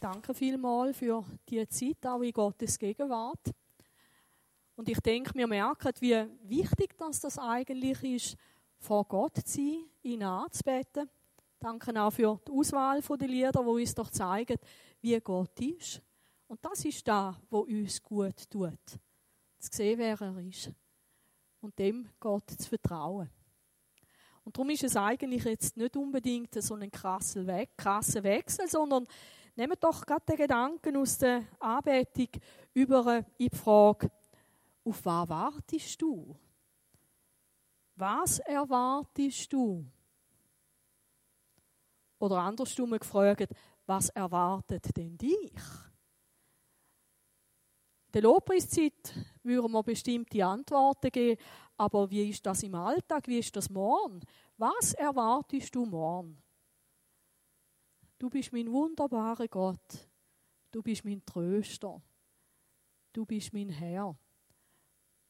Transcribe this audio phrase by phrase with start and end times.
[0.00, 3.52] Danke vielmals für die Zeit auch in Gottes Gegenwart.
[4.74, 8.36] Und ich denke, wir merken, wie wichtig das, das eigentlich ist,
[8.78, 11.10] vor Gott zu sein, ihn anzubeten.
[11.58, 14.56] Danke auch für die Auswahl der Lieder, die uns doch zeigen,
[15.02, 16.00] wie Gott ist.
[16.48, 18.80] Und das ist da, wo uns gut tut.
[19.58, 20.72] Zu sehen, wer er ist.
[21.60, 23.28] Und dem Gott zu vertrauen.
[24.44, 29.06] Und darum ist es eigentlich jetzt nicht unbedingt so ein krasser Wechsel, sondern
[29.60, 32.28] nehmt doch gerade den Gedanken aus der Anbetung
[32.72, 34.10] über in die Frage,
[34.84, 36.34] auf was wartest du?
[37.96, 39.84] Was erwartest du?
[42.18, 43.52] Oder andersrum gefragt,
[43.84, 45.52] was erwartet denn dich?
[48.06, 51.40] In der Lobpreiszeit würden wir bestimmte Antworten geben,
[51.76, 53.28] aber wie ist das im Alltag?
[53.28, 54.20] Wie ist das morgen?
[54.56, 56.42] Was erwartest du morgen?
[58.20, 60.10] Du bist mein wunderbarer Gott.
[60.70, 62.02] Du bist mein Tröster.
[63.14, 64.14] Du bist mein Herr.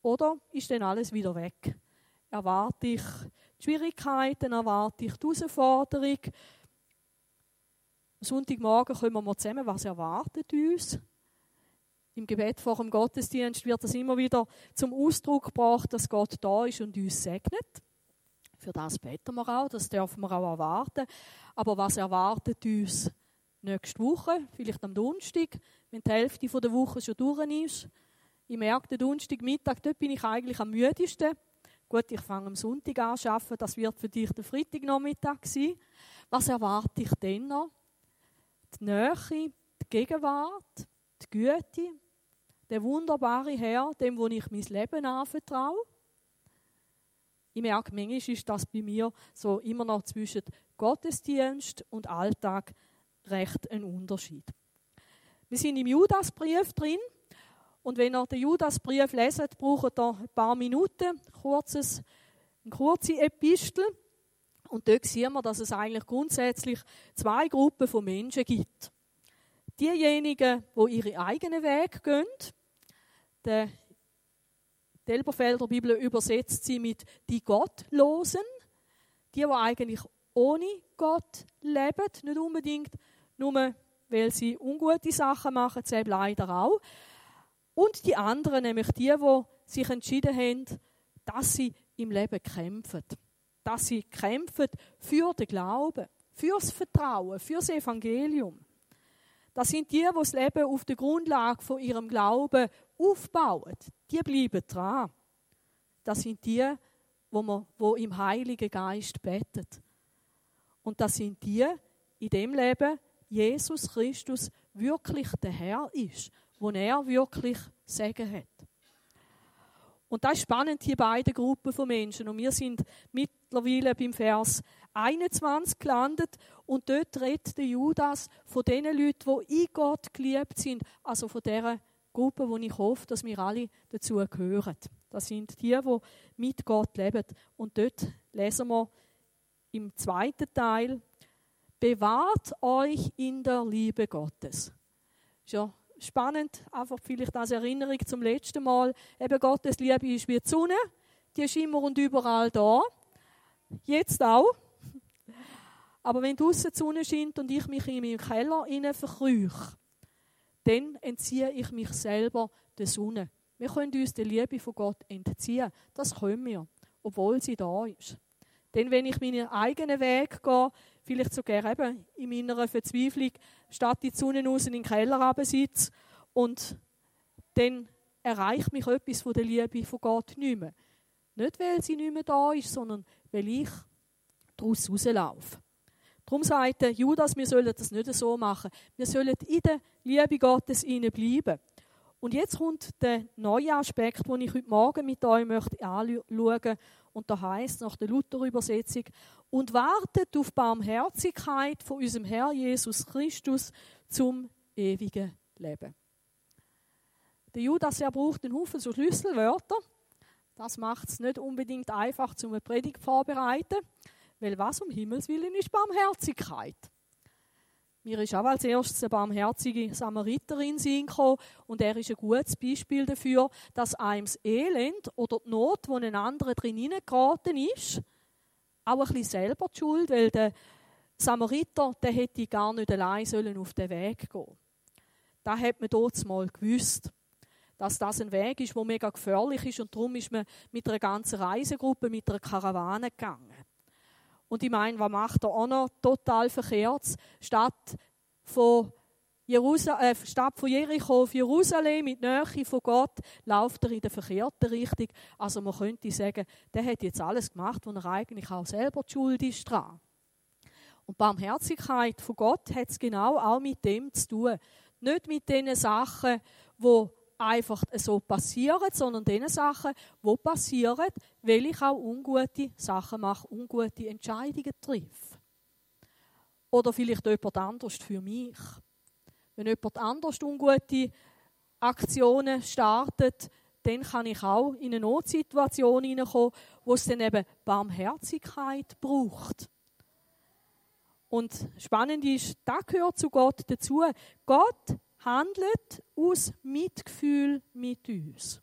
[0.03, 1.79] Oder ist denn alles wieder weg?
[2.31, 3.03] Erwarte ich
[3.61, 6.19] die Schwierigkeiten, erwarte ich die Herausforderung?
[6.25, 10.99] Am Sonntagmorgen kommen wir zusammen, was erwartet uns?
[12.17, 16.65] Im Gebet vor dem Gottesdienst wird das immer wieder zum Ausdruck gebracht, dass Gott da
[16.65, 17.83] ist und uns segnet.
[18.61, 21.07] Für das beten wir auch, das dürfen wir auch erwarten.
[21.55, 23.11] Aber was erwartet uns
[23.63, 25.59] nächste Woche, vielleicht am Donnerstag,
[25.91, 27.89] wenn die Hälfte der Woche schon durch ist?
[28.47, 31.35] Ich merke, den Donnerstagmittag, dort bin ich eigentlich am müdesten.
[31.89, 35.77] Gut, ich fange am Sonntag an zu arbeiten, das wird für dich der Freitagnachmittag sein.
[36.29, 37.71] Was erwarte ich denn noch?
[38.79, 40.87] Die Nähe, die Gegenwart,
[41.23, 41.95] die Güte,
[42.69, 45.83] der wunderbare Herr, dem, wo ich mein Leben anvertraue.
[47.53, 50.43] Ich merke, manchmal ist das bei mir so immer noch zwischen
[50.77, 52.75] Gottesdienst und Alltag
[53.27, 54.45] recht ein Unterschied.
[55.49, 56.99] Wir sind im Judasbrief drin
[57.83, 62.03] und wenn ihr den Judasbrief leset, braucht ihr ein paar Minuten, kurzes,
[62.65, 63.85] eine kurze Epistel.
[64.69, 66.79] Und dort sehen wir, dass es eigentlich grundsätzlich
[67.17, 68.93] zwei Gruppen von Menschen gibt.
[69.81, 72.27] Diejenigen, die ihre eigenen Wege gehen,
[73.45, 73.69] der
[75.11, 78.41] die Elberfelder Bibel übersetzt sie mit die Gottlosen,
[79.35, 80.01] die, die eigentlich
[80.35, 80.67] ohne
[80.97, 82.95] Gott leben, nicht unbedingt
[83.37, 83.75] nur,
[84.09, 86.81] weil sie ungute Sachen machen, sie leider auch.
[87.75, 90.65] Und die anderen, nämlich die, die sich entschieden haben,
[91.25, 93.03] dass sie im Leben kämpfen.
[93.65, 94.69] Dass sie kämpfen
[95.01, 98.65] für den Glauben, fürs Vertrauen, fürs Evangelium.
[99.55, 102.69] Das sind die, die das Leben auf der Grundlage von ihrem Glauben
[103.01, 103.77] aufbauen.
[104.11, 105.11] Die bleiben dran.
[106.05, 106.67] Das sind die,
[107.31, 109.81] wo, man, wo im Heiligen Geist betet.
[110.83, 111.67] Und das sind die,
[112.19, 118.45] in dem Leben Jesus Christus wirklich der Herr ist, wo er wirklich Segen hat.
[120.09, 122.29] Und das ist spannend, die beiden Gruppen von Menschen.
[122.29, 122.83] Und wir sind
[123.13, 124.61] mittlerweile beim Vers
[124.93, 126.37] 21 gelandet
[126.67, 131.41] und dort redet der Judas von den Leuten, die in Gott geliebt sind, also von
[131.43, 131.79] der
[132.13, 134.77] Gruppe, wo ich hoffe, dass wir alle dazu gehören.
[135.09, 135.99] Das sind die, die
[136.37, 137.25] mit Gott leben.
[137.57, 138.89] Und dort lesen wir
[139.73, 141.01] im zweiten Teil,
[141.79, 144.73] bewahrt euch in der Liebe Gottes.
[145.45, 148.95] Ist ja spannend, einfach vielleicht als Erinnerung zum letzten Mal.
[149.19, 150.77] Eben Gottes Liebe ist wie die Sonne,
[151.37, 152.83] die ist immer und überall da.
[153.85, 154.55] Jetzt auch.
[156.03, 159.77] Aber wenn draußen die Sonne scheint und ich mich in meinen Keller verkrüche,
[160.65, 163.31] dann entziehe ich mich selber der Sonne.
[163.59, 165.71] Wir können uns der Liebe von Gott entziehen.
[165.93, 166.67] Das können wir,
[167.03, 168.17] obwohl sie da ist.
[168.75, 170.71] Denn wenn ich meinen eigenen Weg gehe,
[171.03, 173.33] vielleicht sogar eben in meiner Verzweiflung,
[173.69, 175.91] statt die Sonne raus in den Keller sitze
[176.33, 176.79] und
[177.55, 177.89] dann
[178.23, 180.75] erreicht mich etwas von der Liebe von Gott nicht mehr.
[181.35, 183.71] Nicht, weil sie nicht mehr da ist, sondern weil ich
[184.57, 185.59] daraus rauslaufe.
[186.31, 188.71] Darum sagt Judas, wir sollen das nicht so machen.
[188.97, 191.59] Wir sollen in der Liebe Gottes bleiben.
[192.21, 196.77] Und jetzt kommt der neue Aspekt, den ich heute Morgen mit euch möchte anschauen
[197.13, 199.03] Und da heißt nach der Luther-Übersetzung,
[199.51, 203.73] und wartet auf Barmherzigkeit von unserem Herr Jesus Christus
[204.09, 205.97] zum ewigen Leben.
[207.53, 209.75] Der Judas er braucht einen Haufen so Schlüsselwörter.
[210.55, 213.79] Das macht es nicht unbedingt einfach, zum eine Predigt vorbereiten.
[214.41, 216.77] Weil was um Himmels Willen ist Barmherzigkeit?
[218.03, 223.05] Mir ist auch als erstes eine barmherzige Samariterin gekommen und er ist ein gutes Beispiel
[223.05, 228.01] dafür, dass einem das Elend oder die Not, wo ein anderer drin geraten ist,
[228.87, 230.55] auch ein bisschen selber die Schuld, weil der
[231.19, 234.57] Samariter, der hätte gar nicht allein sollen auf den Weg gehen.
[235.45, 237.13] Da hat man dort mal gewusst,
[237.77, 240.99] dass das ein Weg ist, der mega gefährlich ist und darum ist man mit einer
[240.99, 243.50] ganzen Reisegruppe, mit einer Karawane gegangen.
[244.51, 247.15] Und ich meine, was macht er auch noch total verkehrt?
[247.41, 247.97] Statt
[248.43, 248.93] von,
[249.47, 254.11] Jerusal äh, Stadt von Jericho auf Jerusalem mit Nähe von Gott, läuft er in der
[254.11, 255.07] verkehrten Richtung.
[255.39, 256.45] Also man könnte sagen,
[256.75, 260.01] der hat jetzt alles gemacht, wo er eigentlich auch selber die Schuld ist dran.
[261.07, 264.57] Und Barmherzigkeit von Gott hat es genau auch mit dem zu tun.
[264.99, 266.41] Nicht mit den Sachen,
[266.77, 267.09] die
[267.41, 269.93] einfach so passieren, sondern den Sachen,
[270.23, 271.07] die passieren,
[271.43, 275.39] weil ich auch ungute Sachen mache, ungute Entscheidungen treffe.
[276.71, 278.57] Oder vielleicht jemand anders für mich.
[279.57, 281.11] Wenn jemand anders ungute
[281.81, 283.51] Aktionen startet,
[283.83, 286.53] dann kann ich auch in eine Notsituation hineinkommen,
[286.85, 289.69] wo es dann eben Barmherzigkeit braucht.
[291.29, 294.05] Und spannend ist, da gehört zu Gott dazu.
[294.45, 298.61] Gott handelt aus Mitgefühl mit uns.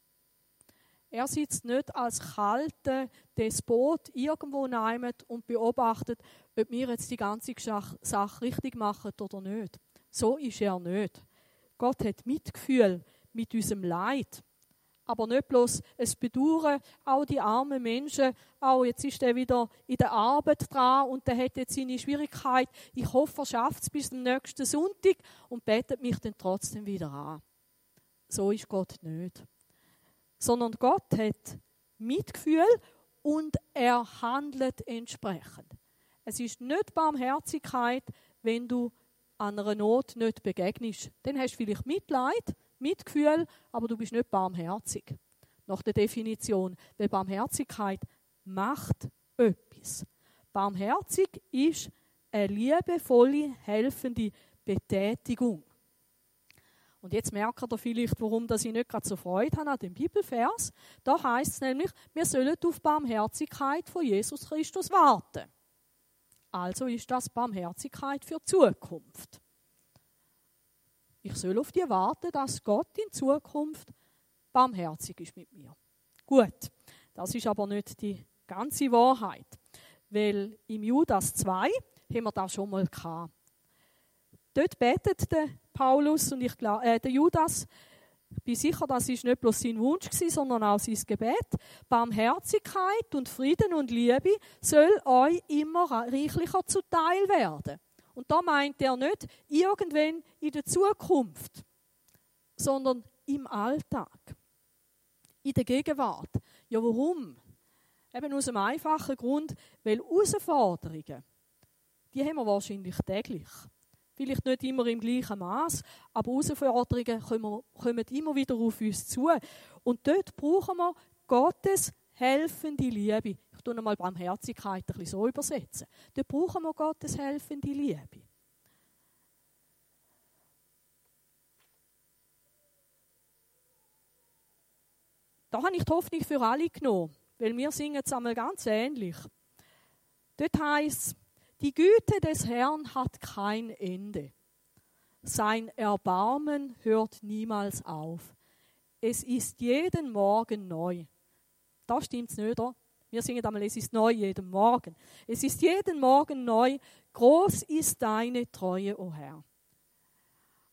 [1.09, 6.19] Er sitzt nicht als kalter Despot irgendwo neimet und beobachtet,
[6.57, 7.53] ob wir jetzt die ganze
[8.01, 9.79] Sache richtig machen oder nicht.
[10.09, 11.23] So ist er nicht.
[11.77, 14.43] Gott hat Mitgefühl mit unserem Leid
[15.07, 19.95] aber nicht bloß es Bedauern, auch die armen Menschen, auch jetzt ist er wieder in
[19.95, 22.69] der Arbeit dran und der hat jetzt seine Schwierigkeit.
[22.93, 25.15] Ich hoffe, er schafft es bis zum nächsten Sonntag
[25.49, 27.41] und betet mich dann trotzdem wieder an.
[28.27, 29.43] So ist Gott nicht.
[30.37, 31.57] Sondern Gott hat
[31.97, 32.65] Mitgefühl
[33.21, 35.71] und er handelt entsprechend.
[36.25, 38.03] Es ist nicht Barmherzigkeit,
[38.41, 38.91] wenn du
[39.37, 41.11] einer Not nicht begegnest.
[41.23, 45.15] Dann hast du vielleicht Mitleid, Mitgefühl, aber du bist nicht barmherzig.
[45.65, 46.75] Nach der Definition.
[46.97, 47.99] Weil Barmherzigkeit
[48.45, 49.07] macht
[49.37, 50.05] etwas.
[50.53, 51.89] Barmherzig ist
[52.31, 54.31] eine liebevolle, helfende
[54.63, 55.63] Betätigung.
[57.01, 60.71] Und jetzt merkt ihr vielleicht, warum ich nicht gerade so Freude habe an dem Bibelvers.
[61.03, 65.45] Da heißt es nämlich, wir sollen auf Barmherzigkeit von Jesus Christus warten.
[66.51, 69.41] Also ist das Barmherzigkeit für die Zukunft.
[71.21, 73.93] Ich soll auf die warten, dass Gott in Zukunft
[74.53, 75.75] barmherzig ist mit mir.
[76.25, 76.71] Gut,
[77.13, 79.47] das ist aber nicht die ganze Wahrheit.
[80.09, 81.69] Weil im Judas 2
[82.13, 83.33] haben wir das schon mal gehabt.
[84.53, 87.67] Dort betet der Paulus und ich äh, der Judas,
[88.29, 91.47] ich bin sicher, das ist nicht bloß sein Wunsch gewesen, sondern auch sein Gebet.
[91.87, 97.79] Barmherzigkeit und Frieden und Liebe soll euch immer reichlicher zuteil werden.
[98.13, 101.63] Und da meint er nicht irgendwann in der Zukunft,
[102.55, 104.35] sondern im Alltag,
[105.43, 106.31] in der Gegenwart.
[106.67, 107.37] Ja, warum?
[108.13, 109.53] Eben aus einem einfachen Grund,
[109.83, 111.23] weil Herausforderungen,
[112.13, 113.47] die haben wir wahrscheinlich täglich.
[114.17, 115.81] Vielleicht nicht immer im gleichen Maß,
[116.13, 119.29] aber Herausforderungen kommen, kommen immer wieder auf uns zu.
[119.83, 120.93] Und dort brauchen wir
[121.27, 123.37] Gottes helfende Liebe
[123.73, 125.87] tue mal Barmherzigkeit ein bisschen so übersetzen.
[126.13, 128.23] Da brauchen wir Gottes helfende Liebe.
[135.49, 139.15] Da habe ich die Hoffnung für alle genommen, weil wir singen es einmal ganz ähnlich.
[140.35, 141.15] Dort heißt es,
[141.61, 144.31] die Güte des Herrn hat kein Ende.
[145.23, 148.35] Sein Erbarmen hört niemals auf.
[149.01, 151.05] Es ist jeden Morgen neu.
[151.85, 152.75] Da stimmt es nicht, oder?
[153.09, 154.95] Wir singen einmal, es ist neu jeden Morgen.
[155.25, 156.77] Es ist jeden Morgen neu.
[157.13, 159.43] Groß ist deine Treue, o oh Herr.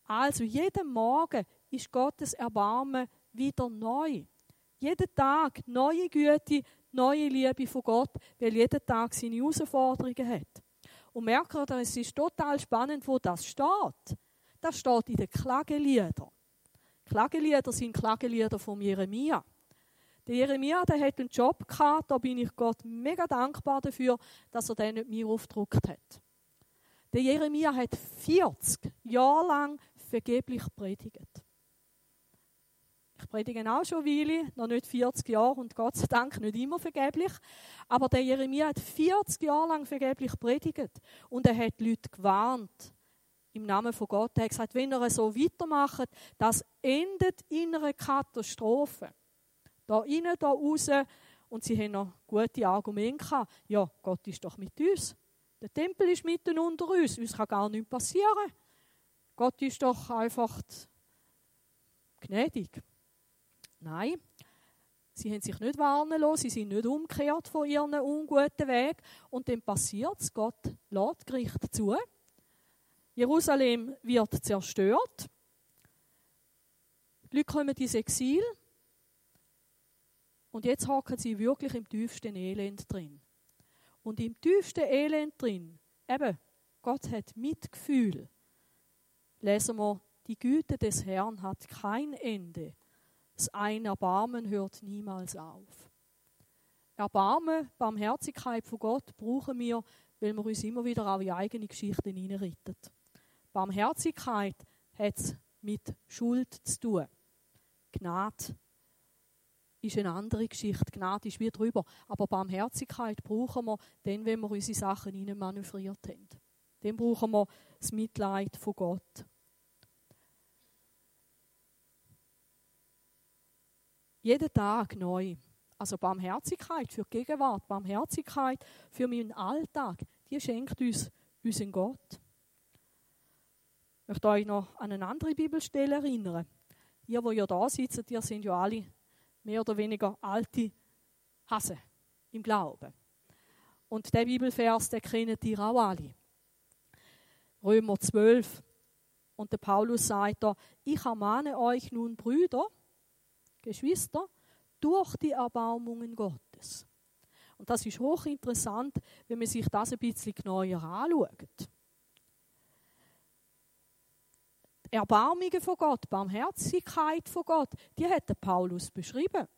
[0.04, 4.24] Also jeden Morgen ist Gottes Erbarmen wieder neu.
[4.78, 10.63] Jeden Tag neue Güte, neue Liebe von Gott, weil jeden Tag seine Herausforderungen hat.
[11.14, 14.18] Und merkt ihr, es ist total spannend, wo das steht.
[14.60, 16.30] Das steht in den Klageliedern.
[17.04, 19.44] Klagelieder sind Klagelieder von Jeremia.
[20.26, 24.18] Der Jeremia, der hat einen Job gehabt, da bin ich Gott mega dankbar dafür,
[24.50, 26.20] dass er den nicht mir aufgedruckt hat.
[27.12, 29.78] Der Jeremia hat 40 Jahre lang
[30.10, 31.43] vergeblich predigt.
[33.16, 36.78] Ich predige auch schon Weile, noch nicht 40 Jahre und Gott sei Dank nicht immer
[36.78, 37.32] vergeblich.
[37.88, 42.92] Aber der Jeremia hat 40 Jahre lang vergeblich predigt und er hat Leute gewarnt
[43.52, 44.32] im Namen von Gott.
[44.36, 49.14] Er hat gesagt, wenn er so weitermacht, das endet in einer Katastrophe
[49.86, 50.88] da rein, da raus.
[51.48, 53.52] Und sie haben noch gute Argumente gehabt.
[53.68, 55.14] Ja, Gott ist doch mit uns.
[55.60, 57.16] Der Tempel ist mitten unter uns.
[57.18, 58.52] Uns kann gar nichts passieren.
[59.36, 60.60] Gott ist doch einfach
[62.20, 62.82] gnädig.
[63.84, 64.18] Nein.
[65.12, 68.96] Sie haben sich nicht warnen lassen, sie sind nicht umgekehrt von ihren unguten Weg.
[69.30, 70.58] Und dann passiert es, Gott
[70.90, 71.94] lässt Gericht zu.
[73.14, 75.30] Jerusalem wird zerstört.
[77.30, 78.42] Die Leute kommen ins Exil.
[80.50, 83.20] Und jetzt hocken sie wirklich im tiefsten Elend drin.
[84.02, 86.38] Und im tiefsten Elend drin, eben,
[86.82, 88.28] Gott hat Mitgefühl.
[89.40, 92.74] Lesen wir, die Güte des Herrn hat kein Ende
[93.36, 95.90] das ein Erbarmen hört niemals auf.
[96.96, 99.82] Erbarmen, Barmherzigkeit von Gott brauchen wir,
[100.20, 102.76] weil wir uns immer wieder auch in eigene Geschichten hineinretten.
[103.52, 104.56] Barmherzigkeit
[104.96, 107.06] hat es mit Schuld zu tun.
[107.92, 108.56] Gnade
[109.80, 110.90] ist eine andere Geschichte.
[110.92, 111.84] Gnade ist wie drüber.
[112.08, 116.28] Aber Barmherzigkeit brauchen wir dann, wenn wir unsere Sachen hineinmanövriert haben.
[116.80, 117.46] Dann brauchen wir
[117.78, 119.26] das Mitleid von Gott.
[124.24, 125.36] Jeden Tag neu.
[125.76, 129.98] Also Barmherzigkeit für die Gegenwart, Barmherzigkeit für meinen Alltag,
[130.30, 131.10] die schenkt uns
[131.42, 132.20] unseren Gott.
[134.00, 136.46] Ich möchte euch noch an eine andere Bibelstelle erinnern.
[137.06, 138.86] Ihr, wo ihr da sitzt, ihr sind ja alle
[139.42, 140.72] mehr oder weniger alte
[141.46, 141.76] Hasse
[142.32, 142.94] im Glauben.
[143.90, 146.14] Und der Bibelvers, den kennen ihr auch alle.
[147.62, 148.62] Römer 12.
[149.36, 152.68] Und der Paulus sagt da, ich ermahne euch nun, Brüder,
[153.64, 154.26] Geschwister,
[154.80, 156.86] durch die Erbarmungen Gottes.
[157.56, 161.68] Und das ist hochinteressant, wenn man sich das ein bisschen genauer anschaut.
[164.92, 169.48] Die Erbarmungen von Gott, Barmherzigkeit von Gott, die hat der Paulus beschrieben.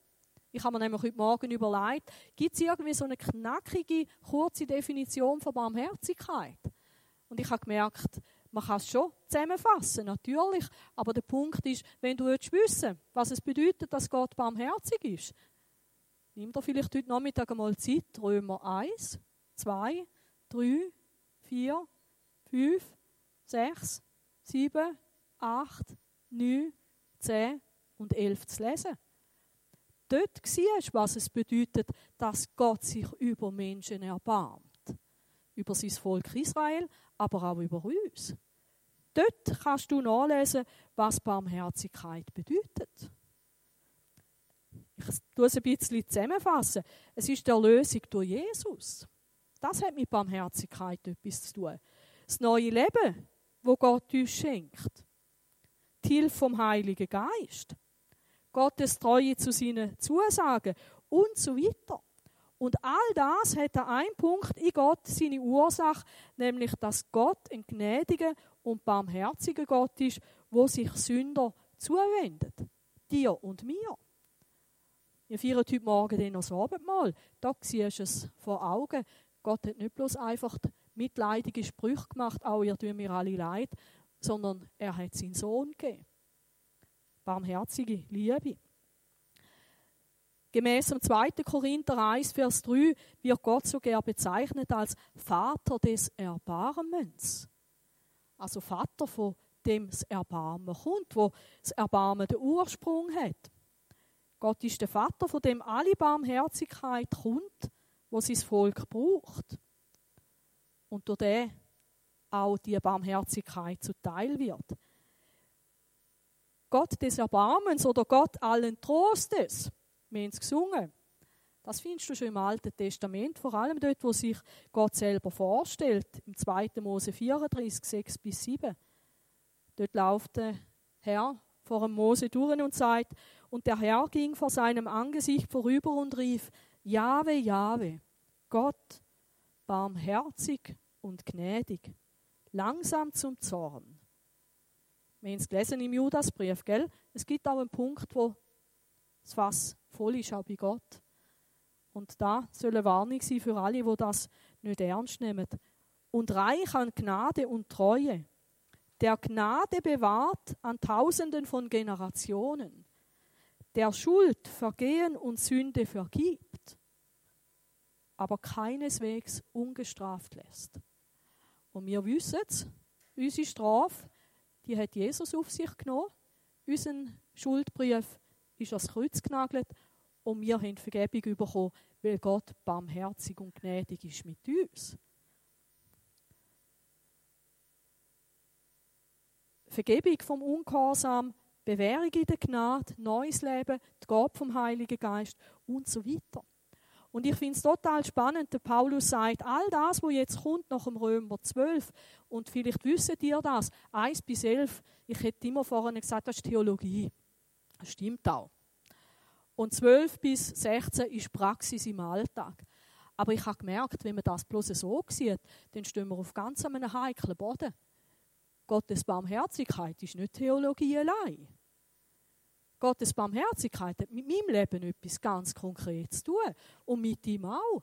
[0.52, 5.40] Ich habe mir nämlich heute Morgen überlegt, gibt es irgendwie so eine knackige, kurze Definition
[5.40, 6.58] von Barmherzigkeit?
[7.28, 8.22] Und ich habe gemerkt,
[8.56, 10.66] man kann es schon zusammenfassen, natürlich.
[10.94, 15.34] Aber der Punkt ist, wenn du wissen willst, was es bedeutet, dass Gott barmherzig ist,
[16.34, 18.04] nimm dir vielleicht heute Nachmittag einmal Zeit.
[18.18, 19.20] Römer 1,
[19.56, 20.06] 2,
[20.48, 20.90] 3,
[21.42, 21.86] 4,
[22.48, 22.96] 5,
[23.44, 24.02] 6,
[24.42, 24.98] 7,
[25.38, 25.96] 8,
[26.30, 26.72] 9,
[27.18, 27.60] 10
[27.98, 28.96] und 11 zu lesen.
[30.08, 34.62] Dort siehst du, was es bedeutet, dass Gott sich über Menschen erbarmt.
[35.54, 38.34] Über sein Volk Israel, aber auch über uns.
[39.16, 43.11] Dort kannst du nachlesen, was Barmherzigkeit bedeutet.
[44.99, 46.82] Ich tue es ein bisschen zusammenfassen.
[47.14, 49.06] Es ist die Erlösung durch Jesus.
[49.58, 51.80] Das hat mit Barmherzigkeit etwas zu tun.
[52.26, 53.26] Das neue Leben,
[53.62, 55.02] wo Gott uns schenkt.
[56.04, 57.75] Die Hilfe vom Heiligen Geist.
[58.52, 60.75] Gottes Treue zu seinen Zusagen
[61.08, 62.02] und so weiter.
[62.58, 66.04] Und all das hat an einem Punkt in Gott seine Ursache,
[66.37, 68.32] nämlich dass Gott ein gnädiger
[68.66, 70.20] und barmherziger Gott ist,
[70.50, 72.66] wo sich Sünder zuwendet.
[73.11, 73.96] Dir und mir.
[75.28, 77.14] Wir feiern heute Morgen den das Abendmahl.
[77.40, 79.04] Da siehst du es vor Augen.
[79.42, 80.58] Gott hat nicht bloß einfach
[80.94, 83.70] mitleidige Sprüche gemacht, auch ihr tut mir alle leid,
[84.20, 86.04] sondern er hat seinen Sohn gegeben.
[87.25, 88.58] Barmherzige Liebe.
[90.52, 91.30] Gemäß dem 2.
[91.44, 97.49] Korinther 1, Vers 3 wird Gott sogar bezeichnet als Vater des Erbarmens.
[98.36, 103.50] Also Vater, von dem das Erbarmen kommt, wo das Erbarmen den Ursprung hat.
[104.38, 107.70] Gott ist der Vater, von dem alle Barmherzigkeit kommt,
[108.10, 109.58] wo sein Volk braucht.
[110.88, 111.52] Und durch den
[112.30, 114.76] auch die Barmherzigkeit zuteil wird.
[116.68, 119.70] Gott des Erbarmens oder Gott allen Trostes
[120.10, 120.92] wir haben es gesungen.
[121.66, 124.38] Das findest du schon im Alten Testament, vor allem dort, wo sich
[124.70, 126.70] Gott selber vorstellt, im 2.
[126.80, 128.73] Mose 34, 6 bis 7.
[129.75, 130.54] Dort läuft der
[131.00, 133.14] Herr vor dem Mose durch und sagt,
[133.50, 136.52] und der Herr ging vor seinem Angesicht vorüber und rief,
[136.85, 138.00] Jahwe, Jahwe,
[138.49, 139.02] Gott,
[139.66, 141.92] barmherzig und gnädig,
[142.52, 143.99] langsam zum Zorn.
[145.20, 146.88] Wir haben es gelesen im Judasbrief, gell?
[147.12, 148.37] Es gibt auch einen Punkt, wo
[149.25, 151.02] das Fass voll ist, auch bei Gott.
[151.96, 154.28] Und da soll eine Warnung sein für alle, die das
[154.60, 155.46] nicht ernst nehmen.
[156.10, 158.26] Und reich an Gnade und Treue.
[159.00, 162.84] Der Gnade bewahrt an Tausenden von Generationen.
[163.74, 166.76] Der Schuld, Vergehen und Sünde vergibt,
[168.18, 170.78] aber keineswegs ungestraft lässt.
[171.72, 172.66] Und wir wissen es,
[173.16, 174.10] unsere Strafe,
[174.66, 176.10] die hat Jesus auf sich genommen.
[176.66, 178.18] Unseren Schuldbrief
[178.58, 179.66] ist ans Kreuz genagelt
[180.26, 181.71] und wir haben Vergebung bekommen,
[182.02, 184.99] weil Gott barmherzig und gnädig ist mit uns.
[189.68, 191.33] Vergebung vom Ungehorsam
[191.64, 196.45] Bewährung in der Gnade, neues Leben, die Gabe vom Heiligen Geist und so weiter.
[197.11, 200.85] Und ich finde es total spannend, der Paulus sagt, all das, was jetzt kommt nach
[200.85, 201.90] dem Römer 12,
[202.28, 206.42] und vielleicht wissen ihr das, 1 bis 11, ich hätte immer vorhin gesagt, das ist
[206.42, 207.11] Theologie.
[207.78, 208.50] Das stimmt auch.
[209.56, 212.62] Und 12 bis 16 ist Praxis im Alltag.
[213.16, 215.40] Aber ich habe gemerkt, wenn man das bloß so sieht,
[215.72, 217.72] dann stehen wir auf ganz einem heiklen Boden.
[218.66, 221.48] Gottes Barmherzigkeit ist nicht Theologie allein.
[222.78, 226.54] Gottes Barmherzigkeit hat mit meinem Leben etwas ganz Konkretes zu tun.
[226.84, 227.82] Und mit ihm auch.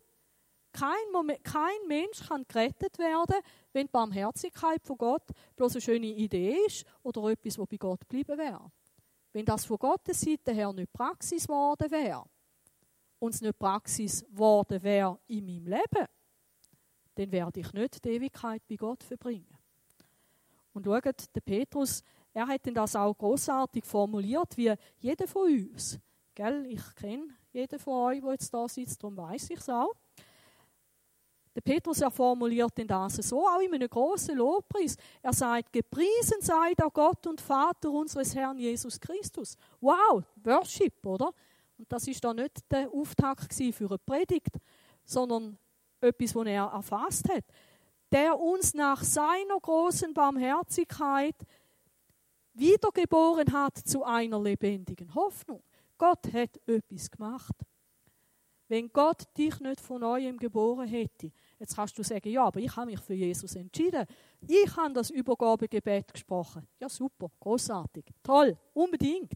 [0.71, 3.35] Kein, Moment, kein Mensch kann gerettet werden,
[3.73, 5.23] wenn die Barmherzigkeit von Gott
[5.55, 8.71] bloß eine schöne Idee ist oder etwas, was bei Gott geblieben wäre.
[9.33, 12.23] Wenn das von Gottes Seite her nicht Praxis geworden wäre
[13.19, 16.07] und es nicht Praxis geworden wäre in meinem Leben,
[17.15, 19.57] dann werde ich nicht die Ewigkeit bei Gott verbringen.
[20.73, 25.99] Und schaut, der Petrus, er hat das auch großartig formuliert, wie jeder von uns.
[26.33, 26.65] Gell?
[26.67, 29.93] Ich kenne jeden von euch, der jetzt da sitzt, darum weiß ich es auch.
[31.55, 34.95] Der Petrus er formuliert denn das so, auch in einem großen Lobpreis.
[35.21, 39.55] Er sagt, gepriesen sei der Gott und Vater unseres Herrn Jesus Christus.
[39.79, 41.31] Wow, Worship, oder?
[41.77, 44.57] Und das ist da nicht der Auftakt für eine Predigt,
[45.03, 45.57] sondern
[46.01, 47.45] etwas, was er erfasst hat.
[48.11, 51.35] Der uns nach seiner großen Barmherzigkeit
[52.53, 55.63] wiedergeboren hat zu einer lebendigen Hoffnung.
[55.97, 57.55] Gott hat etwas gemacht.
[58.73, 62.75] Wenn Gott dich nicht von neuem geboren hätte, jetzt kannst du sagen, ja, aber ich
[62.75, 64.03] habe mich für Jesus entschieden.
[64.47, 66.67] Ich habe das Übergabegebet gesprochen.
[66.79, 69.35] Ja, super, großartig, toll, unbedingt.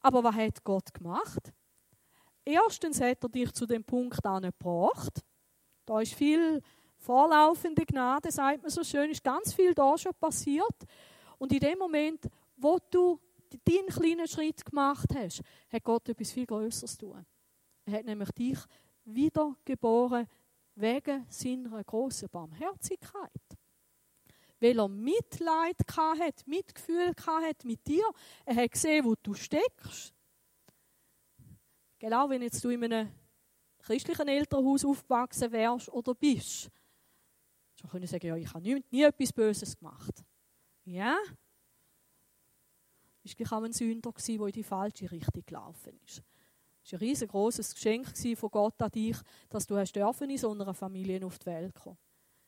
[0.00, 1.52] Aber was hat Gott gemacht?
[2.44, 5.22] Erstens hat er dich zu dem Punkt angebracht.
[5.86, 6.60] Da ist viel
[6.96, 10.84] vorlaufende Gnade, sagt man so schön, ist ganz viel da schon passiert.
[11.38, 13.20] Und in dem Moment, wo du
[13.64, 17.24] deinen kleinen Schritt gemacht hast, hat Gott etwas viel Größeres tun.
[17.84, 18.58] Er hat nämlich dich
[19.04, 20.28] wiedergeboren
[20.74, 23.30] wegen seiner großen Barmherzigkeit.
[24.60, 28.04] Weil er Mitleid hat, Mitgefühl hat mit dir.
[28.44, 30.14] Er hat gesehen, wo du steckst.
[31.98, 33.12] Genau, wenn jetzt du in einem
[33.78, 36.70] christlichen Elternhaus aufgewachsen wärst oder bist,
[37.80, 40.24] dann können sagen, ja, ich habe nie, nie etwas Böses gemacht.
[40.84, 41.18] Ja,
[43.22, 46.22] ist gleich auch ein Sünder der in die falsche Richtung gelaufen ist.
[46.84, 49.16] Es war ein riesengroßes Geschenk von Gott an dich,
[49.48, 51.96] dass du hast in so einer Familie auf die Welt kommen.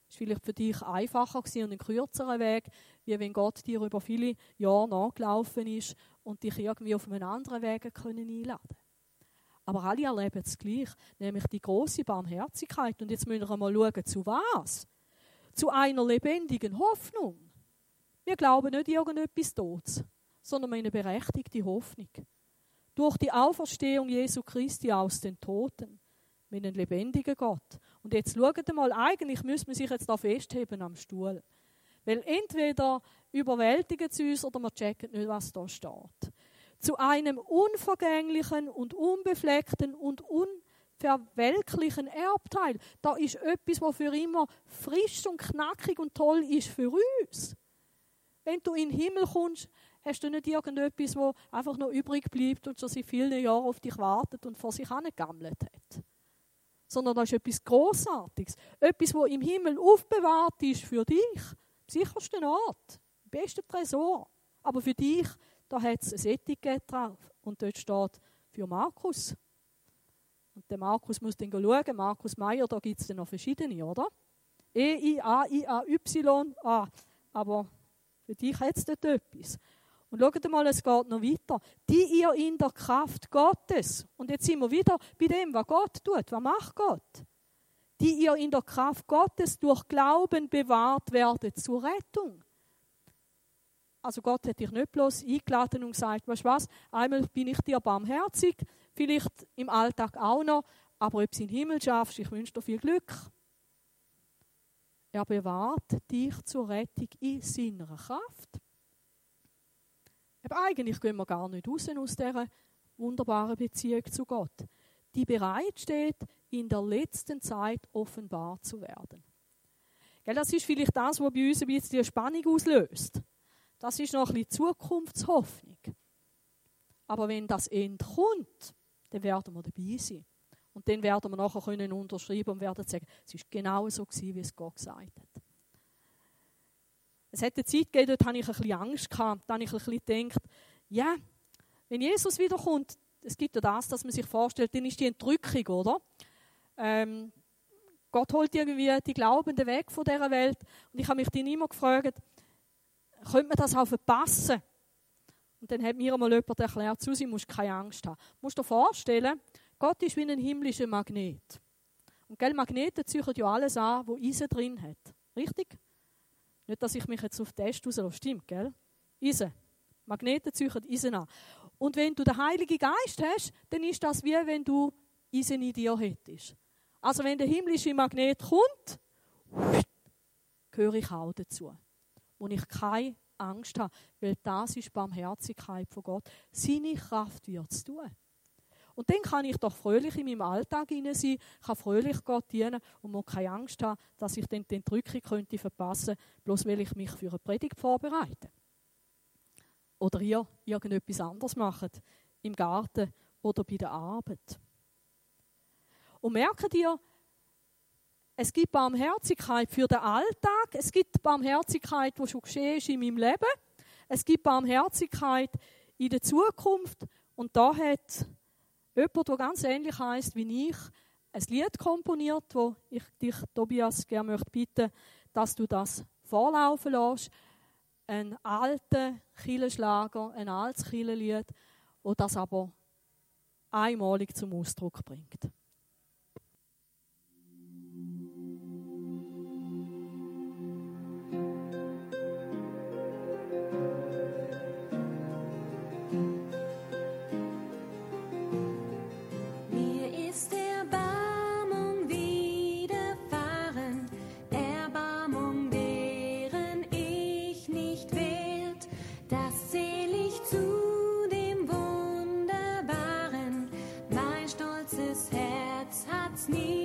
[0.08, 2.68] Es war vielleicht für dich einfacher und ein kürzerer Weg,
[3.04, 7.62] wie wenn Gott dir über viele Jahre nachgelaufen ist und dich irgendwie auf einen anderen
[7.62, 8.76] Weg können einladen
[9.64, 13.00] Aber alle erleben es gleich, nämlich die große Barmherzigkeit.
[13.00, 14.86] Und jetzt müssen wir mal schauen, zu was?
[15.54, 17.50] Zu einer lebendigen Hoffnung.
[18.24, 20.04] Wir glauben nicht irgendetwas Todes
[20.46, 22.08] sondern eine berechtigte Hoffnung.
[22.96, 26.00] Durch die Auferstehung Jesu Christi aus den Toten.
[26.48, 27.78] Mit einem lebendigen Gott.
[28.02, 31.42] Und jetzt schaut mal, eigentlich müsste man sich jetzt da festheben am Stuhl.
[32.06, 36.32] Weil entweder überwältigen sie uns oder wir checken nicht, was da steht.
[36.78, 42.78] Zu einem unvergänglichen und unbefleckten und unverwelklichen Erbteil.
[43.02, 47.54] Da ist etwas, was für immer frisch und knackig und toll ist für uns.
[48.44, 49.68] Wenn du in den Himmel kommst,
[50.06, 53.80] hast du nicht irgendetwas, wo einfach noch übrig bleibt und schon seit vielen Jahren auf
[53.80, 56.04] dich wartet und vor sich angegammelt hat.
[56.88, 58.54] Sondern das ist etwas Großartiges.
[58.78, 61.40] Etwas, wo im Himmel aufbewahrt ist für dich.
[61.40, 63.00] Am sichersten Ort.
[63.24, 64.28] Im besten Tresor.
[64.62, 65.26] Aber für dich,
[65.68, 67.18] da hat es ein Etikett drauf.
[67.42, 69.34] Und dort steht für Markus.
[70.54, 71.96] Und der Markus muss dann schauen.
[71.96, 74.06] Markus Meyer, da gibt es noch verschiedene, oder?
[74.72, 76.86] E, I, A, I, A, Y, A.
[77.32, 77.66] Aber
[78.24, 79.58] für dich hat es dort etwas.
[80.16, 81.60] Und schaut mal, es geht noch weiter.
[81.88, 84.06] Die ihr in der Kraft Gottes.
[84.16, 86.32] Und jetzt sind wir wieder bei dem, was Gott tut.
[86.32, 87.24] Was macht Gott?
[88.00, 92.42] Die ihr in der Kraft Gottes durch Glauben bewahrt werdet zur Rettung.
[94.00, 97.58] Also Gott hat dich nicht bloß eingeladen und gesagt, weißt du was, einmal bin ich
[97.58, 98.56] dir barmherzig,
[98.94, 100.62] vielleicht im Alltag auch noch,
[100.98, 103.12] aber ob du in den Himmel schaffst, ich wünsche dir viel Glück.
[105.10, 108.60] Er bewahrt dich zur Rettung in seiner Kraft.
[110.48, 112.46] Aber eigentlich gehen wir gar nicht raus aus dieser
[112.96, 114.64] wunderbaren Beziehung zu Gott,
[115.14, 116.16] die bereit steht,
[116.50, 119.22] in der letzten Zeit offenbar zu werden.
[120.24, 123.20] Das ist vielleicht das, was bei uns ein bisschen die Spannung auslöst.
[123.78, 125.78] Das ist noch ein bisschen Zukunftshoffnung.
[127.08, 128.74] Aber wenn das Ende kommt,
[129.10, 130.24] dann werden wir dabei sein.
[130.72, 134.34] Und dann werden wir nachher können unterschreiben und werden sagen, es ist genau so gewesen,
[134.34, 135.35] wie es Gott gesagt hat.
[137.36, 139.10] Es hat eine Zeit gegeben, dort hatte ich ein bisschen Angst.
[139.10, 139.42] Gehabt.
[139.46, 140.40] Da habe ich ein bisschen gedacht,
[140.88, 141.16] ja,
[141.90, 145.66] Wenn Jesus wiederkommt, es gibt ja das, dass man sich vorstellt, dann ist die Entrückung,
[145.76, 146.00] oder?
[146.78, 147.30] Ähm,
[148.10, 150.56] Gott holt irgendwie die Glaubenden weg von dieser Welt.
[150.94, 152.18] Und ich habe mich dann immer gefragt,
[153.30, 154.62] könnte man das auch verpassen?
[155.60, 158.16] Und dann hat mir einmal jemand erklärt, Susi, musst keine Angst haben.
[158.16, 159.38] Du musst dir vorstellen,
[159.78, 161.60] Gott ist wie ein himmlischer Magnet.
[162.28, 165.14] Und gell, Magneten ziehen ja alles an, wo Eisen drin hat.
[165.36, 165.76] Richtig?
[166.66, 168.16] Nicht, dass ich mich jetzt auf den Test rauslasse.
[168.16, 168.72] Stimmt, gell?
[169.22, 169.52] Eisen.
[170.04, 171.26] Magneten ziehen Eisen an.
[171.78, 174.92] Und wenn du den Heiligen Geist hast, dann ist das wie wenn du
[175.34, 176.56] Eisen in dir hättest.
[177.00, 178.98] Also wenn der himmlische Magnet kommt,
[180.70, 181.76] gehöre ich auch dazu.
[182.38, 186.24] Wo ich keine Angst habe, weil das ist Barmherzigkeit von Gott.
[186.50, 188.10] Seine Kraft wird es tun.
[188.96, 193.12] Und dann kann ich doch fröhlich in meinem Alltag sein, kann fröhlich Gott dienen und
[193.12, 197.10] muss keine Angst haben, dass ich dann die Entrückung könnte verpassen, bloß weil ich mich
[197.10, 198.50] für eine Predigt vorbereite.
[199.98, 202.00] Oder ihr irgendetwas anderes macht,
[202.40, 204.58] im Garten oder bei der Arbeit.
[206.22, 206.98] Und merkt ihr,
[208.34, 213.18] es gibt Barmherzigkeit für den Alltag, es gibt Barmherzigkeit, die schon geschehen ist in meinem
[213.18, 213.46] Leben,
[214.08, 215.50] es gibt Barmherzigkeit
[215.98, 218.26] in der Zukunft und da hat
[218.96, 220.76] Jemand, der ganz ähnlich heißt wie ich,
[221.32, 224.90] ein Lied komponiert, wo ich dich, Tobias, gerne möchte bitten,
[225.34, 227.30] dass du das vorlaufen lässt.
[228.06, 231.46] Ein alter Killenschlager, ein altes Killenlied,
[232.02, 232.72] wo das aber
[233.70, 235.50] einmalig zum Ausdruck bringt.
[266.46, 266.75] sneeze.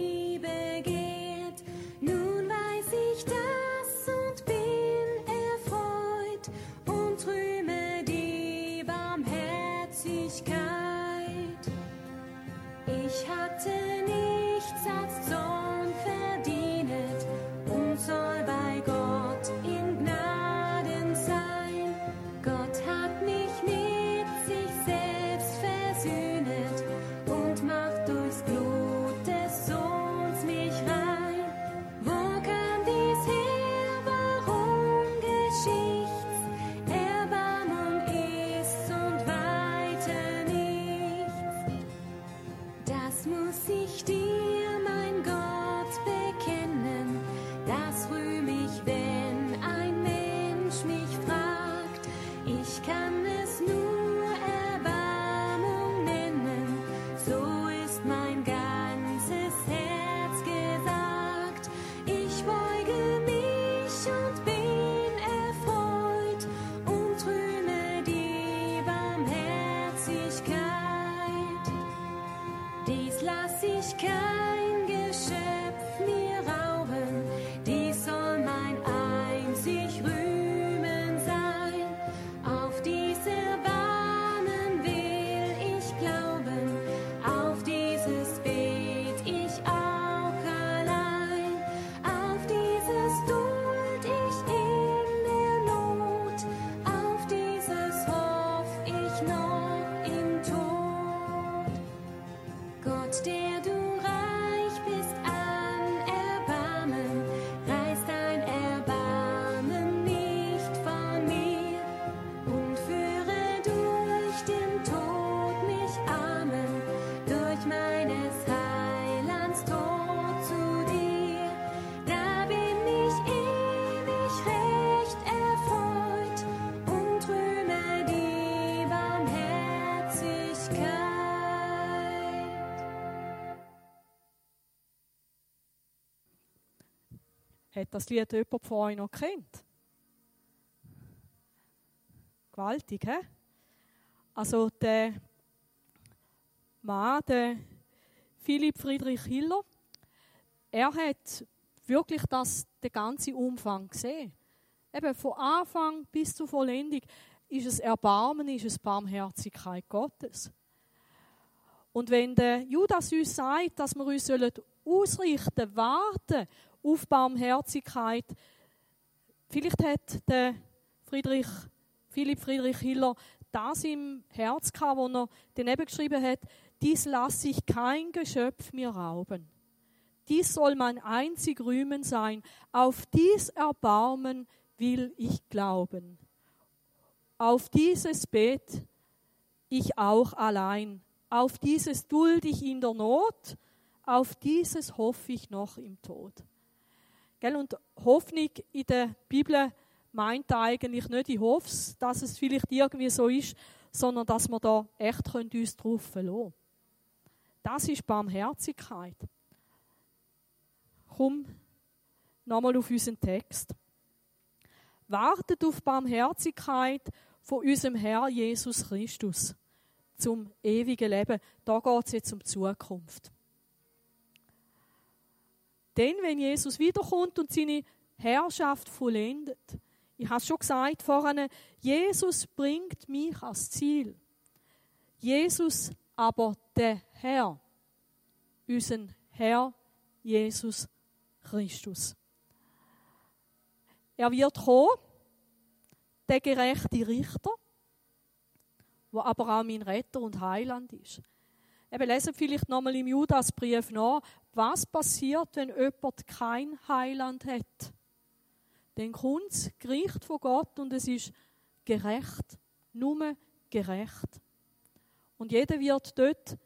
[137.73, 139.63] Hat das Lied jemand von euch noch kennt?
[142.51, 143.19] Gewaltig, hä?
[144.33, 145.13] Also der
[146.81, 147.57] Mann, der
[148.37, 149.61] Philipp Friedrich Hiller,
[150.69, 151.45] er hat
[151.85, 154.33] wirklich das, den ganzen Umfang gesehen.
[154.93, 157.01] Eben von Anfang bis zur Vollendung
[157.47, 160.51] ist es Erbarmen, ist es Barmherzigkeit Gottes.
[161.93, 164.31] Und wenn der Judas uns sagt, dass wir uns
[164.85, 166.47] ausrichten, warten
[166.83, 168.25] auf Barmherzigkeit.
[169.49, 170.55] Vielleicht hat der
[171.03, 171.47] Friedrich
[172.09, 173.15] Philipp Friedrich Hiller
[173.51, 176.39] das im Herz gehabt, wo er daneben geschrieben hat,
[176.81, 179.49] dies lasse ich kein Geschöpf mir rauben.
[180.27, 182.41] Dies soll mein einzig Rühmen sein.
[182.71, 186.17] Auf dies Erbarmen will ich glauben.
[187.37, 188.87] Auf dieses Bett
[189.69, 191.01] ich auch allein.
[191.31, 193.57] Auf dieses duld ich in der Not.
[194.05, 196.33] Auf dieses hoffe ich noch im Tod.
[197.39, 197.55] Gell?
[197.55, 199.71] Und Hoffnung in der Bibel
[200.11, 203.55] meint eigentlich nicht, ich hoffe dass es vielleicht irgendwie so ist,
[203.93, 206.53] sondern dass wir da echt uns drauf verlassen können.
[207.63, 209.15] Das ist Barmherzigkeit.
[211.07, 211.45] Komm
[212.43, 213.73] nochmal auf unseren Text.
[215.07, 217.07] Wartet auf Barmherzigkeit
[217.41, 219.55] von unserem Herr Jesus Christus
[220.21, 221.39] zum ewigen Leben.
[221.65, 223.31] Da geht es jetzt um die Zukunft.
[225.97, 227.83] Denn wenn Jesus wiederkommt und seine
[228.17, 229.77] Herrschaft vollendet,
[230.17, 231.47] ich habe es schon gesagt vorhin,
[231.79, 234.15] Jesus bringt mich ans Ziel.
[235.17, 237.59] Jesus aber der Herr,
[238.67, 239.73] unser Herr
[240.21, 240.87] Jesus
[241.43, 242.15] Christus.
[244.15, 244.97] Er wird kommen,
[246.27, 247.51] der gerechte Richter,
[249.11, 251.21] wo aber auch mein Retter und Heiland ist.
[251.91, 254.21] Eben lesen vielleicht nochmal im Judasbrief nach,
[254.53, 257.93] was passiert, wenn jemand kein Heiland hat.
[258.95, 261.33] Dann kommt das Gericht von Gott und es ist
[261.83, 262.57] gerecht.
[262.93, 263.35] Nur
[263.69, 264.41] gerecht.
[265.37, 266.57] Und jeder wird dort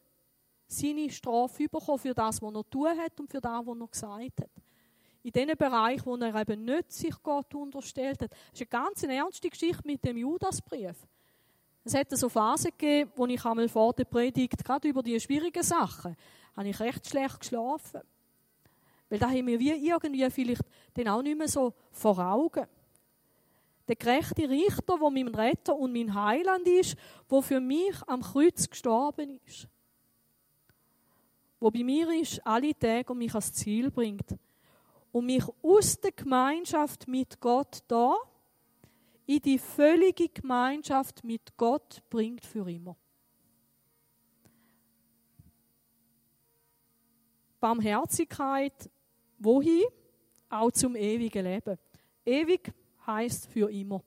[0.67, 4.41] seine Strafe bekommen für das, was er tun hat und für das, was er gesagt
[4.41, 4.51] hat.
[5.23, 8.31] In dem Bereich, wo er eben nicht sich Gott unterstellt hat.
[8.31, 11.07] Das ist eine ganz ernste Geschichte mit dem Judasbrief.
[11.87, 15.61] Es hat so Phasen gegeben, wo ich einmal vor der Predigt, gerade über die schwierigen
[15.61, 16.17] Sachen,
[16.57, 18.01] habe ich recht schlecht geschlafen.
[19.07, 20.63] Weil da haben wir wie irgendwie vielleicht
[20.97, 22.65] den auch nicht mehr so vor Augen.
[23.87, 26.95] Der gerechte Richter, wo mein Retter und mein Heiland ist,
[27.29, 29.67] wo für mich am Kreuz gestorben ist.
[31.59, 34.35] Wo bei mir ist, alle Tage und mich ans Ziel bringt.
[35.11, 38.15] Und mich aus der Gemeinschaft mit Gott da
[39.25, 42.95] in die völlige Gemeinschaft mit Gott bringt für immer.
[47.59, 48.89] Barmherzigkeit
[49.39, 49.83] Wohin?
[50.49, 51.77] Auch zum ewigen Leben.
[52.25, 52.71] Ewig
[53.05, 54.01] heißt für immer.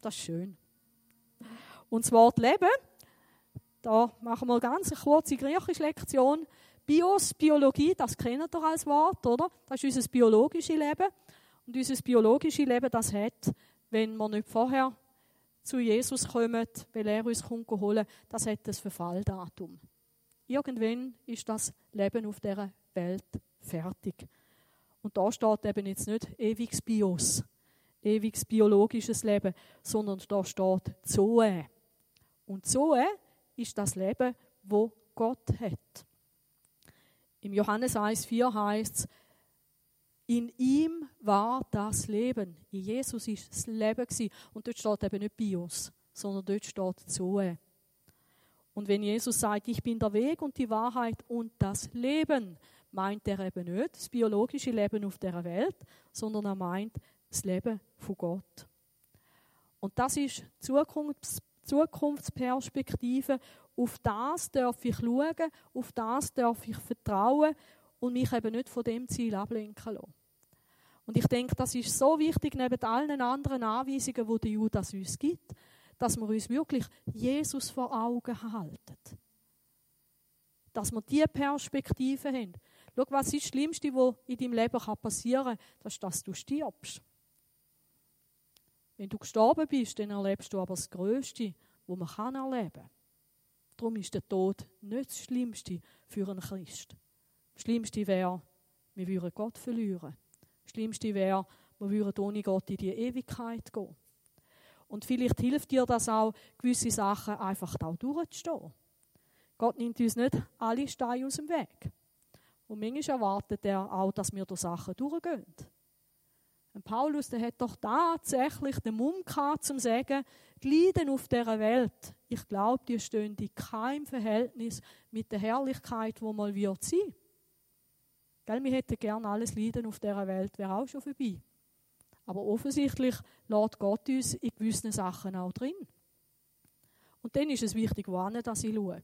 [0.00, 0.56] Das ist schön.
[1.90, 2.70] Und das Wort Leben,
[3.82, 6.46] da machen wir ganz eine kurze griechische Lektion.
[6.86, 9.48] Bios, Biologie, das kennt ihr als Wort, oder?
[9.66, 11.08] Das ist unser biologisches Leben.
[11.66, 13.52] Und unser biologisches Leben, das hat,
[13.94, 14.92] wenn wir nicht vorher
[15.62, 19.78] zu Jesus kommen, weil er uns kommt holen, das hat das Verfalldatum.
[20.48, 23.24] Irgendwann ist das Leben auf dieser Welt
[23.60, 24.26] fertig.
[25.00, 27.44] Und da steht eben jetzt nicht ewiges Bios,
[28.02, 31.66] ewiges biologisches Leben, sondern da steht Zoe.
[32.46, 33.06] Und Zoe
[33.54, 36.04] ist das Leben, wo Gott hat.
[37.42, 39.08] Im Johannes 1,4 heißt es,
[40.26, 42.56] in ihm war das Leben.
[42.70, 44.30] In Jesus ist das Leben gewesen.
[44.52, 47.58] Und dort steht eben nicht Bios, sondern dort steht Zoe.
[48.72, 52.58] Und wenn Jesus sagt, ich bin der Weg und die Wahrheit und das Leben,
[52.90, 55.76] meint er eben nicht das biologische Leben auf der Welt,
[56.10, 56.96] sondern er meint
[57.28, 58.66] das Leben von Gott.
[59.80, 63.40] Und das ist Zukunfts Zukunftsperspektive.
[63.76, 67.54] Auf das darf ich schauen, auf das darf ich vertrauen
[68.04, 70.14] und mich eben nicht von dem Ziel ablenken lassen.
[71.06, 75.18] Und ich denke, das ist so wichtig neben allen anderen Anweisungen, die der Judas uns
[75.18, 75.52] gibt,
[75.98, 79.18] dass wir uns wirklich Jesus vor Augen halten.
[80.72, 82.52] Dass wir diese Perspektive haben.
[82.96, 85.58] Schau, was ist das Schlimmste, was in deinem Leben passieren kann?
[85.80, 87.02] Das ist, dass du stirbst.
[88.96, 91.54] Wenn du gestorben bist, dann erlebst du aber das Größte,
[91.86, 92.90] was man erleben kann.
[93.76, 96.96] Darum ist der Tod nicht das Schlimmste für einen Christ.
[97.54, 98.42] Das Schlimmste wäre,
[98.94, 100.16] wir würden Gott verlieren.
[100.62, 101.46] Das Schlimmste wäre,
[101.78, 103.96] wir würden ohne Gott in die Ewigkeit gehen.
[104.88, 108.72] Und vielleicht hilft dir das auch, gewisse Sachen einfach da durchzustehen.
[109.56, 111.92] Gott nimmt uns nicht alle Steine aus dem Weg.
[112.66, 115.44] Und manchmal erwartet er auch, dass wir durch Sachen durchgehen.
[116.72, 120.24] Und Paulus der hat doch tatsächlich den Mumm gehabt, zum zu sagen,
[120.60, 124.80] die Leiden auf dieser Welt, ich glaube, die stehen in keinem Verhältnis
[125.12, 127.14] mit der Herrlichkeit, wo mal wird sein.
[128.46, 131.40] Gell, wir hätten gerne alles Leiden auf dieser Welt, wäre auch schon vorbei.
[132.26, 133.16] Aber offensichtlich
[133.48, 135.74] lädt Gott uns in gewissen Sachen auch drin.
[137.22, 139.02] Und dann ist es wichtig, wohin dass ich schaue.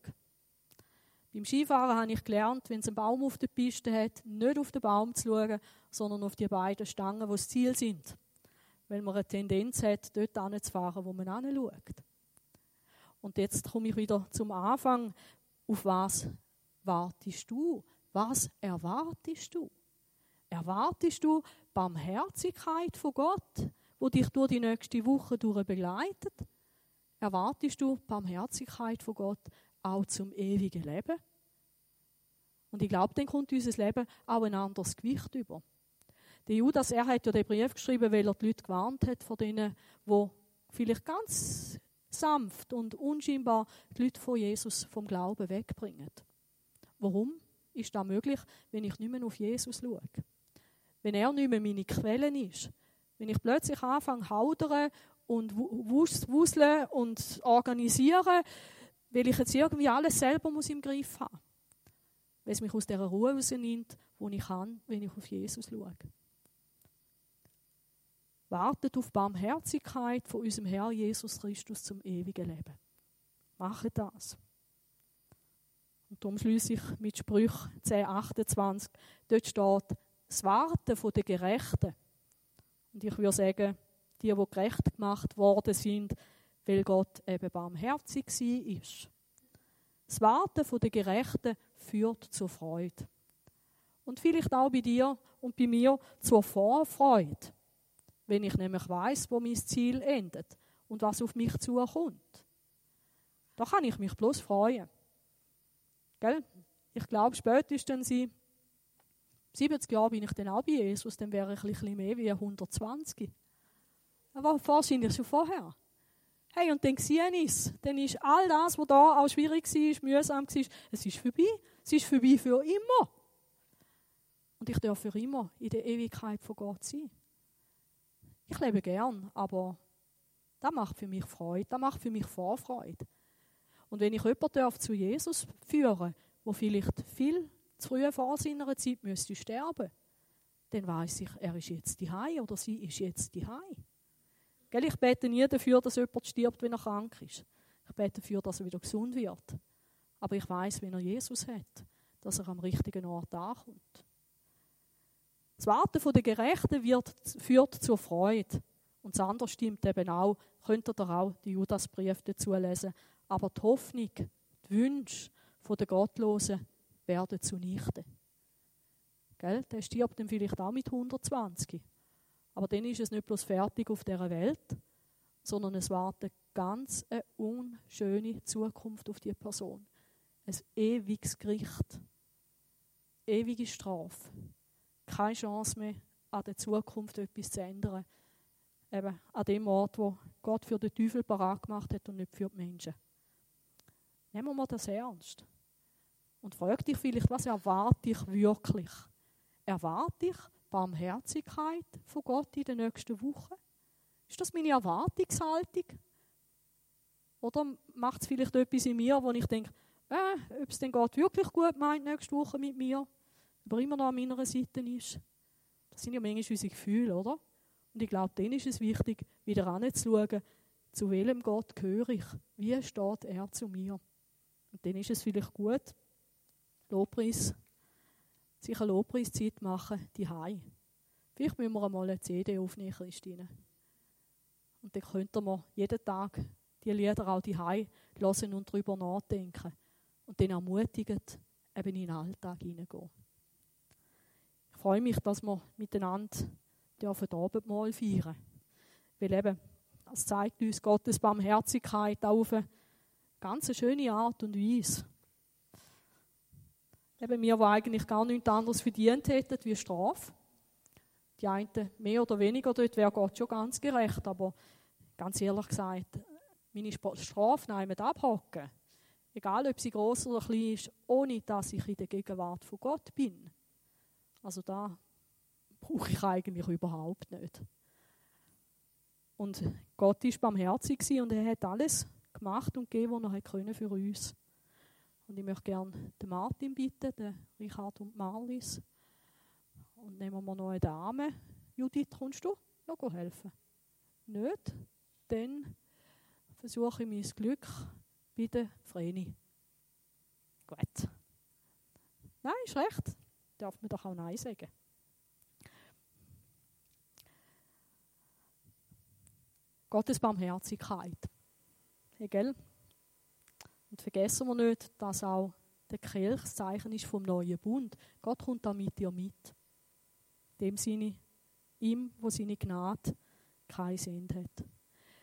[1.32, 4.72] Beim Skifahren habe ich gelernt, wenn es einen Baum auf der Piste hat, nicht auf
[4.72, 8.16] den Baum zu schauen, sondern auf die beiden Stangen, die das Ziel sind.
[8.90, 11.72] weil man eine Tendenz hat, dort hinzufahren, wo man hinschaut.
[13.20, 15.14] Und jetzt komme ich wieder zum Anfang.
[15.66, 16.28] Auf was
[16.82, 17.84] wartest du?
[18.12, 19.70] Was erwartest du?
[20.48, 21.42] Erwartest du
[21.72, 26.34] Barmherzigkeit von Gott, wo dich durch die nächste Woche durch begleitet?
[27.20, 29.48] Erwartest du Barmherzigkeit von Gott
[29.82, 31.18] auch zum ewigen Leben?
[32.72, 35.62] Und ich glaube, dann kommt unser Leben auch ein anderes Gewicht über.
[36.48, 39.36] Der Judas, er hat ja den Brief geschrieben, weil er die Leute gewarnt hat von
[39.36, 40.30] denen, wo
[40.70, 46.10] vielleicht ganz sanft und unscheinbar die Leute von Jesus vom Glauben wegbringen.
[46.98, 47.40] Warum
[47.72, 50.02] ist das möglich, wenn ich nicht mehr auf Jesus schaue?
[51.02, 52.70] Wenn er nicht mehr meine Quelle ist?
[53.18, 54.90] Wenn ich plötzlich anfange haudern
[55.26, 58.42] und wuseln und organisieren,
[59.10, 61.42] weil ich jetzt irgendwie alles selber muss im Griff haben muss.
[62.44, 65.96] Weil es mich aus dieser Ruhe rausnimmt, wo ich kann, wenn ich auf Jesus schaue.
[68.48, 72.78] Wartet auf Barmherzigkeit von unserem Herr Jesus Christus zum ewigen Leben.
[73.58, 74.36] Mache das.
[76.10, 78.90] Und darum schließe ich mit Sprüch 10, 28.
[79.28, 81.94] Dort steht, das Warten den Gerechten.
[82.92, 83.78] Und ich würde sagen,
[84.20, 86.14] die, die gerecht gemacht worden sind,
[86.66, 89.10] weil Gott eben barmherzig war.
[90.06, 93.08] Das Warten den Gerechten führt zur Freude.
[94.04, 97.52] Und vielleicht auch bei dir und bei mir zur Vorfreude
[98.30, 100.56] wenn ich nämlich weiß, wo mein Ziel endet
[100.88, 102.44] und was auf mich zukommt.
[103.56, 104.88] Da kann ich mich bloß freuen.
[106.20, 106.44] Gell?
[106.92, 108.30] Ich glaube, spätestens in
[109.54, 112.30] 70 Jahren bin ich dann auch bei Jesus, dann wäre ich ein bisschen mehr wie
[112.30, 113.30] 120.
[114.34, 115.74] Aber wahrscheinlich schon vorher.
[116.54, 117.72] Hey, und dann sehe ich es.
[117.80, 121.46] Dann ist all das, was da auch schwierig war, mühsam war, es ist vorbei.
[121.84, 123.10] Es ist vorbei für immer.
[124.58, 127.10] Und ich darf für immer in der Ewigkeit von Gott sein.
[128.48, 129.78] Ich lebe gern, aber
[130.58, 133.06] das macht für mich Freude, das macht für mich Vorfreude.
[133.90, 139.02] Und wenn ich jemanden zu Jesus führen, wo vielleicht viel zu früh vor seiner Zeit
[139.02, 139.90] müsste sterben,
[140.70, 143.46] dann weiß ich, er ist jetzt die oder sie ist jetzt die
[144.70, 147.44] Gell, ich bete nie dafür, dass jemand stirbt, wenn er krank ist.
[147.88, 149.58] Ich bete dafür, dass er wieder gesund wird.
[150.20, 151.84] Aber ich weiß, wenn er Jesus hat,
[152.20, 154.04] dass er am richtigen Ort ankommt.
[155.56, 158.62] Das Warten der Gerechten wird, führt zur Freude.
[159.02, 160.36] Und das andere stimmt eben auch.
[160.64, 162.94] Könnt ihr auch den Judasbrief dazu lesen.
[163.30, 164.28] Aber die Hoffnung, die
[164.70, 165.30] Wünsche
[165.78, 166.66] der Gottlosen
[167.06, 168.04] werden zunichte.
[169.38, 169.62] Gell?
[169.70, 171.80] Der stirbt dann vielleicht auch mit 120.
[172.54, 174.76] Aber dann ist es nicht bloß fertig auf dieser Welt,
[175.44, 179.86] sondern es wartet ganz eine unschöne Zukunft auf die Person.
[180.44, 182.00] Ein ewiges Gericht.
[183.26, 184.30] Ewige Strafe
[185.10, 185.94] keine Chance mehr,
[186.30, 188.04] an der Zukunft etwas zu ändern.
[188.92, 192.48] Eben an dem Ort, wo Gott für den Teufel parat gemacht hat und nicht für
[192.48, 192.94] die Menschen.
[194.32, 195.44] Nehmen wir das ernst.
[196.40, 198.90] Und frag dich vielleicht, was erwarte ich wirklich?
[199.66, 200.36] Erwarte ich
[200.70, 203.54] Barmherzigkeit von Gott in den nächsten Wochen?
[204.28, 205.84] Ist das meine Erwartungshaltung?
[207.40, 209.70] Oder macht es vielleicht etwas in mir, wo ich denke,
[210.08, 213.06] äh, ob es denn Gott wirklich gut meint nächste Woche mit mir?
[213.70, 215.20] aber immer noch an meiner Seite ist.
[215.90, 217.38] Das sind ja manchmal unsere Gefühle, oder?
[217.94, 220.42] Und ich glaube, dann ist es wichtig, wieder anzuschauen,
[220.92, 222.24] zu welchem Gott gehöre ich?
[222.56, 224.00] Wie steht er zu mir?
[224.72, 225.94] Und dann ist es vielleicht gut,
[226.88, 227.54] Lobpreis,
[228.58, 230.60] sich eine Lobpreiszeit machen, die Hai.
[231.34, 233.48] Vielleicht müssen wir einmal eine CD aufnehmen, Christine.
[234.82, 236.38] Und dann könnten wir jeden Tag
[236.84, 237.86] die Lieder auch die Hai
[238.18, 239.72] hören und darüber nachdenken.
[240.26, 241.38] Und dann ermutigend
[241.74, 243.10] eben in den Alltag hineingehen
[244.80, 246.36] freue mich, dass wir miteinander
[247.00, 248.34] dürfen Abendmahl feiern.
[249.18, 249.58] Weil eben,
[250.06, 252.66] das zeigt uns Gottes Barmherzigkeit auf eine
[253.40, 255.04] ganz schöne Art und Weise.
[257.20, 260.32] Eben wir, die eigentlich gar nichts anderes verdient hätten wie Strafe.
[261.40, 264.54] Die einen mehr oder weniger, dort wäre Gott schon ganz gerecht, aber
[265.16, 266.18] ganz ehrlich gesagt,
[266.72, 268.70] meine Strafe nehmen abhocken.
[269.32, 273.14] Egal, ob sie groß oder klein ist, ohne dass ich in der Gegenwart von Gott
[273.14, 273.50] bin.
[274.42, 274.98] Also da
[275.80, 277.62] brauche ich eigentlich überhaupt nicht.
[279.36, 279.62] Und
[279.96, 284.34] Gott ist barmherzig und er hat alles gemacht und gegeben, was er können für uns.
[285.28, 288.80] Und ich möchte gerne den Martin bitten, den Richard und Marlis.
[289.94, 291.34] Und nehmen wir noch eine Dame.
[291.76, 292.56] Judith, kommst du
[292.86, 293.52] noch helfen?
[294.26, 294.74] Nicht?
[295.28, 295.76] Dann
[296.56, 297.66] versuche ich mein Glück
[298.36, 299.32] bei der Vreni.
[300.66, 301.08] Gut.
[302.42, 303.16] Nein, ist recht
[303.60, 304.68] darf man doch auch Nein sagen.
[309.88, 311.18] Gottes Barmherzigkeit.
[312.28, 312.54] Gell?
[313.90, 315.52] Und vergessen wir nicht, dass auch
[315.90, 317.96] der Kelch das Zeichen ist vom neuen Bund.
[318.22, 319.34] Gott kommt da mit dir mit.
[320.58, 321.16] In dem Sinne,
[321.80, 323.16] ihm, wo seine Gnade
[323.66, 324.64] kein Sinn hat.